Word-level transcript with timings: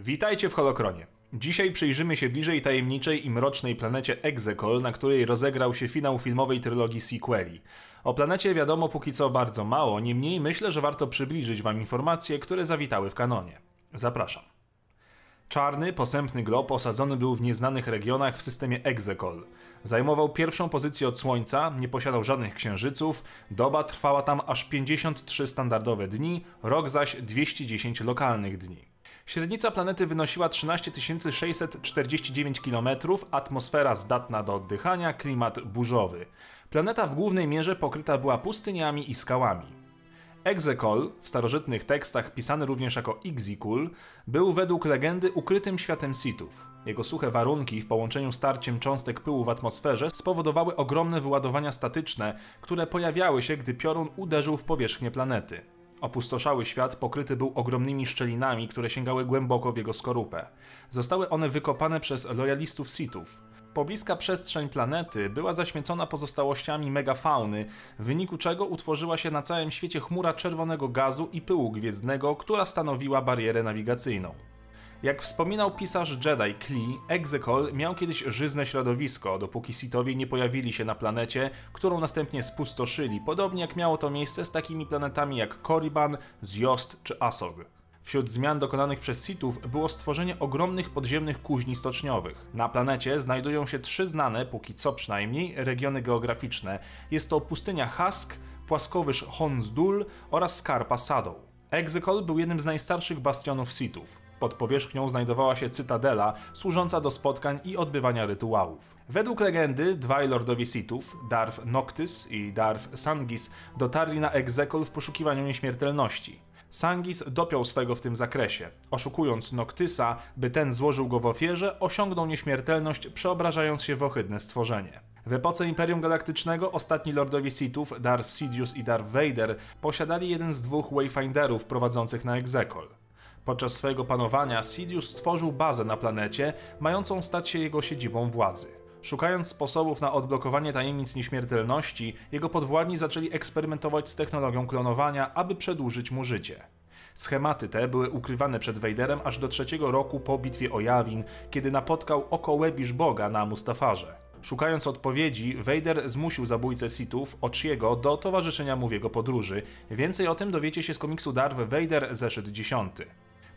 Witajcie 0.00 0.48
w 0.48 0.54
Holokronie. 0.54 1.06
Dzisiaj 1.32 1.72
przyjrzymy 1.72 2.16
się 2.16 2.28
bliżej 2.28 2.62
tajemniczej 2.62 3.26
i 3.26 3.30
mrocznej 3.30 3.76
planecie 3.76 4.22
Exekol, 4.22 4.82
na 4.82 4.92
której 4.92 5.26
rozegrał 5.26 5.74
się 5.74 5.88
finał 5.88 6.18
filmowej 6.18 6.60
trylogii 6.60 7.00
sequeli. 7.00 7.60
O 8.04 8.14
planecie 8.14 8.54
wiadomo 8.54 8.88
póki 8.88 9.12
co 9.12 9.30
bardzo 9.30 9.64
mało, 9.64 10.00
niemniej 10.00 10.40
myślę, 10.40 10.72
że 10.72 10.80
warto 10.80 11.06
przybliżyć 11.06 11.62
wam 11.62 11.80
informacje, 11.80 12.38
które 12.38 12.66
zawitały 12.66 13.10
w 13.10 13.14
kanonie. 13.14 13.58
Zapraszam. 13.94 14.42
Czarny, 15.48 15.92
posępny 15.92 16.42
glob 16.42 16.72
osadzony 16.72 17.16
był 17.16 17.36
w 17.36 17.42
nieznanych 17.42 17.88
regionach 17.88 18.36
w 18.36 18.42
systemie 18.42 18.84
Exekol. 18.84 19.46
Zajmował 19.84 20.28
pierwszą 20.28 20.68
pozycję 20.68 21.08
od 21.08 21.18
Słońca, 21.18 21.72
nie 21.78 21.88
posiadał 21.88 22.24
żadnych 22.24 22.54
księżyców, 22.54 23.24
doba 23.50 23.84
trwała 23.84 24.22
tam 24.22 24.40
aż 24.46 24.64
53 24.64 25.46
standardowe 25.46 26.08
dni, 26.08 26.44
rok 26.62 26.88
zaś 26.88 27.16
210 27.16 28.00
lokalnych 28.00 28.58
dni. 28.58 28.95
Średnica 29.26 29.70
planety 29.70 30.06
wynosiła 30.06 30.48
13 30.48 30.90
649 31.30 32.60
km, 32.60 32.88
atmosfera 33.30 33.94
zdatna 33.94 34.42
do 34.42 34.54
oddychania, 34.54 35.12
klimat 35.12 35.60
burzowy. 35.60 36.26
Planeta 36.70 37.06
w 37.06 37.14
głównej 37.14 37.46
mierze 37.46 37.76
pokryta 37.76 38.18
była 38.18 38.38
pustyniami 38.38 39.10
i 39.10 39.14
skałami. 39.14 39.66
Exekol, 40.44 41.12
w 41.20 41.28
starożytnych 41.28 41.84
tekstach 41.84 42.34
pisany 42.34 42.66
również 42.66 42.96
jako 42.96 43.20
Ixikul, 43.24 43.90
był 44.26 44.52
według 44.52 44.84
legendy 44.84 45.32
ukrytym 45.32 45.78
światem 45.78 46.14
Sithów. 46.14 46.66
Jego 46.86 47.04
suche 47.04 47.30
warunki 47.30 47.80
w 47.80 47.86
połączeniu 47.86 48.32
z 48.32 48.34
starciem 48.34 48.80
cząstek 48.80 49.20
pyłu 49.20 49.44
w 49.44 49.48
atmosferze 49.48 50.10
spowodowały 50.10 50.76
ogromne 50.76 51.20
wyładowania 51.20 51.72
statyczne, 51.72 52.38
które 52.60 52.86
pojawiały 52.86 53.42
się, 53.42 53.56
gdy 53.56 53.74
piorun 53.74 54.08
uderzył 54.16 54.56
w 54.56 54.64
powierzchnię 54.64 55.10
planety. 55.10 55.75
Opustoszały 56.00 56.64
świat 56.64 56.96
pokryty 56.96 57.36
był 57.36 57.52
ogromnymi 57.54 58.06
szczelinami, 58.06 58.68
które 58.68 58.90
sięgały 58.90 59.24
głęboko 59.24 59.72
w 59.72 59.76
jego 59.76 59.92
skorupę. 59.92 60.46
Zostały 60.90 61.28
one 61.28 61.48
wykopane 61.48 62.00
przez 62.00 62.30
lojalistów 62.30 62.90
Sithów. 62.90 63.38
Pobliska 63.74 64.16
przestrzeń 64.16 64.68
planety 64.68 65.30
była 65.30 65.52
zaśmiecona 65.52 66.06
pozostałościami 66.06 66.90
megafauny, 66.90 67.64
w 67.98 68.04
wyniku 68.04 68.38
czego 68.38 68.64
utworzyła 68.64 69.16
się 69.16 69.30
na 69.30 69.42
całym 69.42 69.70
świecie 69.70 70.00
chmura 70.00 70.32
czerwonego 70.32 70.88
gazu 70.88 71.28
i 71.32 71.40
pyłu 71.40 71.70
gwiezdnego, 71.70 72.36
która 72.36 72.66
stanowiła 72.66 73.22
barierę 73.22 73.62
nawigacyjną. 73.62 74.34
Jak 75.02 75.22
wspominał 75.22 75.70
pisarz 75.70 76.18
Jedi 76.24 76.54
Klee, 76.54 76.98
Exekol 77.08 77.72
miał 77.72 77.94
kiedyś 77.94 78.18
żyzne 78.18 78.66
środowisko, 78.66 79.38
dopóki 79.38 79.74
Sithowie 79.74 80.14
nie 80.14 80.26
pojawili 80.26 80.72
się 80.72 80.84
na 80.84 80.94
planecie, 80.94 81.50
którą 81.72 82.00
następnie 82.00 82.42
spustoszyli, 82.42 83.20
podobnie 83.26 83.60
jak 83.60 83.76
miało 83.76 83.98
to 83.98 84.10
miejsce 84.10 84.44
z 84.44 84.50
takimi 84.50 84.86
planetami 84.86 85.36
jak 85.36 85.62
Korriban, 85.62 86.18
Zjost 86.42 86.96
czy 87.02 87.20
Asog. 87.20 87.54
Wśród 88.02 88.30
zmian 88.30 88.58
dokonanych 88.58 89.00
przez 89.00 89.26
Sithów 89.26 89.70
było 89.70 89.88
stworzenie 89.88 90.38
ogromnych 90.38 90.90
podziemnych 90.90 91.42
kuźni 91.42 91.76
stoczniowych. 91.76 92.46
Na 92.54 92.68
planecie 92.68 93.20
znajdują 93.20 93.66
się 93.66 93.78
trzy 93.78 94.06
znane, 94.06 94.46
póki 94.46 94.74
co 94.74 94.92
przynajmniej, 94.92 95.54
regiony 95.56 96.02
geograficzne. 96.02 96.78
Jest 97.10 97.30
to 97.30 97.40
pustynia 97.40 97.86
Hask, 97.86 98.36
płaskowyż 98.68 99.24
Honsdul 99.28 100.06
oraz 100.30 100.56
skarpa 100.56 100.98
Sadow. 100.98 101.36
Exekol 101.70 102.24
był 102.24 102.38
jednym 102.38 102.60
z 102.60 102.64
najstarszych 102.64 103.20
bastionów 103.20 103.72
Sithów. 103.72 104.25
Pod 104.40 104.54
powierzchnią 104.54 105.08
znajdowała 105.08 105.56
się 105.56 105.70
cytadela, 105.70 106.32
służąca 106.52 107.00
do 107.00 107.10
spotkań 107.10 107.60
i 107.64 107.76
odbywania 107.76 108.26
rytuałów. 108.26 108.96
Według 109.08 109.40
legendy 109.40 109.96
dwaj 109.96 110.28
lordowie 110.28 110.66
Sithów, 110.66 111.16
Darth 111.30 111.64
Noctis 111.64 112.26
i 112.30 112.52
Darth 112.52 112.98
Sangis, 112.98 113.50
dotarli 113.76 114.20
na 114.20 114.30
Exekol 114.30 114.84
w 114.84 114.90
poszukiwaniu 114.90 115.44
nieśmiertelności. 115.44 116.40
Sangis 116.70 117.24
dopiął 117.30 117.64
swego 117.64 117.94
w 117.94 118.00
tym 118.00 118.16
zakresie. 118.16 118.68
Oszukując 118.90 119.52
Noctisa, 119.52 120.16
by 120.36 120.50
ten 120.50 120.72
złożył 120.72 121.08
go 121.08 121.20
w 121.20 121.26
ofierze, 121.26 121.80
osiągnął 121.80 122.26
nieśmiertelność, 122.26 123.08
przeobrażając 123.08 123.82
się 123.82 123.96
w 123.96 124.02
ohydne 124.02 124.40
stworzenie. 124.40 125.00
W 125.26 125.32
epoce 125.32 125.66
Imperium 125.66 126.00
Galaktycznego 126.00 126.72
ostatni 126.72 127.12
lordowie 127.12 127.50
Sithów, 127.50 128.00
Darth 128.00 128.30
Sidious 128.30 128.76
i 128.76 128.84
Darth 128.84 129.10
Vader, 129.10 129.56
posiadali 129.80 130.28
jeden 130.28 130.52
z 130.52 130.62
dwóch 130.62 130.92
Wayfinderów 130.92 131.64
prowadzących 131.64 132.24
na 132.24 132.36
Exekol. 132.36 132.88
Podczas 133.46 133.72
swojego 133.72 134.04
panowania 134.04 134.62
Sidious 134.62 135.08
stworzył 135.08 135.52
bazę 135.52 135.84
na 135.84 135.96
planecie, 135.96 136.52
mającą 136.80 137.22
stać 137.22 137.48
się 137.48 137.58
jego 137.58 137.82
siedzibą 137.82 138.30
władzy. 138.30 138.68
Szukając 139.02 139.48
sposobów 139.48 140.00
na 140.00 140.12
odblokowanie 140.12 140.72
tajemnic 140.72 141.14
nieśmiertelności, 141.14 142.14
jego 142.32 142.48
podwładni 142.48 142.96
zaczęli 142.96 143.32
eksperymentować 143.32 144.08
z 144.08 144.16
technologią 144.16 144.66
klonowania, 144.66 145.34
aby 145.34 145.54
przedłużyć 145.54 146.10
mu 146.10 146.24
życie. 146.24 146.62
Schematy 147.14 147.68
te 147.68 147.88
były 147.88 148.10
ukrywane 148.10 148.58
przed 148.58 148.78
Vaderem 148.78 149.20
aż 149.24 149.38
do 149.38 149.48
trzeciego 149.48 149.90
roku 149.90 150.20
po 150.20 150.38
bitwie 150.38 150.72
o 150.72 150.80
Yavin, 150.80 151.24
kiedy 151.50 151.70
napotkał 151.70 152.24
oko 152.30 152.52
Łebisz 152.52 152.92
Boga 152.92 153.28
na 153.28 153.46
Mustafarze. 153.46 154.14
Szukając 154.42 154.86
odpowiedzi, 154.86 155.56
Vader 155.56 156.10
zmusił 156.10 156.46
zabójcę 156.46 156.90
Sithów, 156.90 157.36
Ochiego, 157.40 157.96
do 157.96 158.16
towarzyszenia 158.16 158.76
mu 158.76 158.88
w 158.88 158.92
jego 158.92 159.10
podróży. 159.10 159.62
Więcej 159.90 160.28
o 160.28 160.34
tym 160.34 160.50
dowiecie 160.50 160.82
się 160.82 160.94
z 160.94 160.98
komiksu 160.98 161.32
Darth 161.32 161.56
Vader 161.56 162.08
zeszyt 162.16 162.48
10. 162.48 162.92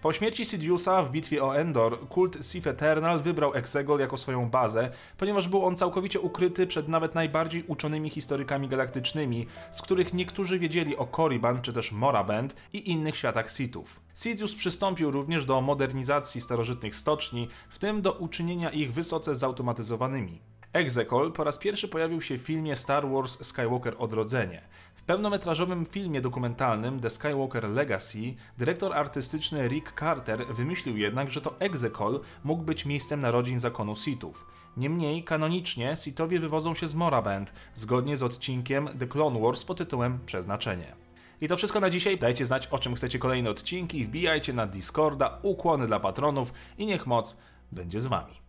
Po 0.02 0.14
śmierci 0.14 0.46
Sidiousa 0.46 1.04
w 1.04 1.12
bitwie 1.12 1.44
o 1.44 1.58
Endor, 1.58 2.08
kult 2.08 2.46
Sith 2.46 2.68
Eternal 2.68 3.20
wybrał 3.20 3.54
Exegol 3.54 4.00
jako 4.00 4.18
swoją 4.18 4.50
bazę, 4.50 4.92
ponieważ 5.18 5.48
był 5.48 5.66
on 5.66 5.76
całkowicie 5.76 6.20
ukryty 6.20 6.68
przed 6.68 6.88
nawet 6.88 7.16
najbardziej 7.16 7.64
uczonymi 7.68 8.10
historykami 8.10 8.68
galaktycznymi, 8.68 9.48
z 9.72 9.82
których 9.82 10.14
niektórzy 10.14 10.60
wiedzieli 10.60 10.98
o 10.98 11.06
Korriban 11.06 11.62
czy 11.62 11.74
też 11.74 11.92
Moraband 11.92 12.56
i 12.74 12.92
innych 12.92 13.18
światach 13.18 13.52
Sithów. 13.52 14.02
Sidious 14.14 14.56
przystąpił 14.56 15.12
również 15.12 15.46
do 15.46 15.62
modernizacji 15.62 16.42
starożytnych 16.42 16.96
stoczni, 16.96 17.48
w 17.70 17.80
tym 17.80 18.02
do 18.02 18.12
uczynienia 18.12 18.70
ich 18.70 18.94
wysoce 18.94 19.36
zautomatyzowanymi. 19.36 20.42
Exekol 20.74 21.31
po 21.31 21.44
raz 21.44 21.58
pierwszy 21.58 21.88
pojawił 21.88 22.22
się 22.22 22.38
w 22.38 22.42
filmie 22.42 22.76
Star 22.76 23.10
Wars 23.10 23.38
Skywalker 23.46 23.96
Odrodzenie. 23.98 24.62
Pełnometrażowym 25.09 25.86
filmie 25.86 26.22
dokumentalnym 26.22 27.00
The 27.00 27.09
Skywalker 27.09 27.70
Legacy 27.70 28.34
dyrektor 28.58 28.94
artystyczny 28.94 29.68
Rick 29.68 30.00
Carter 30.00 30.46
wymyślił 30.46 30.97
jednak, 30.97 31.31
że 31.31 31.42
to 31.42 31.59
Exekol 31.59 32.22
mógł 32.44 32.64
być 32.64 32.86
miejscem 32.86 33.22
narodzin 33.22 33.59
zakonu 33.59 33.96
Sithów. 33.96 34.48
Niemniej, 34.78 35.24
kanonicznie 35.24 35.96
Sithowie 35.96 36.40
wywodzą 36.40 36.74
się 36.74 36.88
z 36.88 36.96
Moraband, 36.96 37.53
zgodnie 37.75 38.18
z 38.18 38.24
odcinkiem 38.24 38.90
The 39.00 39.08
Clone 39.08 39.40
Wars 39.40 39.64
pod 39.64 39.78
tytułem 39.78 40.19
Przeznaczenie. 40.25 40.96
I 41.42 41.48
to 41.48 41.58
wszystko 41.58 41.80
na 41.80 41.90
dzisiaj. 41.90 42.18
Dajcie 42.18 42.46
znać, 42.46 42.68
o 42.68 42.80
czym 42.80 42.96
chcecie 42.96 43.19
kolejne 43.19 43.50
odcinki, 43.50 44.06
wbijajcie 44.06 44.53
na 44.53 44.68
Discorda, 44.68 45.40
ukłony 45.42 45.88
dla 45.88 46.00
patronów 46.00 46.53
i 46.78 46.86
niech 46.86 47.08
moc 47.08 47.40
będzie 47.72 48.00
z 48.00 48.06
wami. 48.06 48.49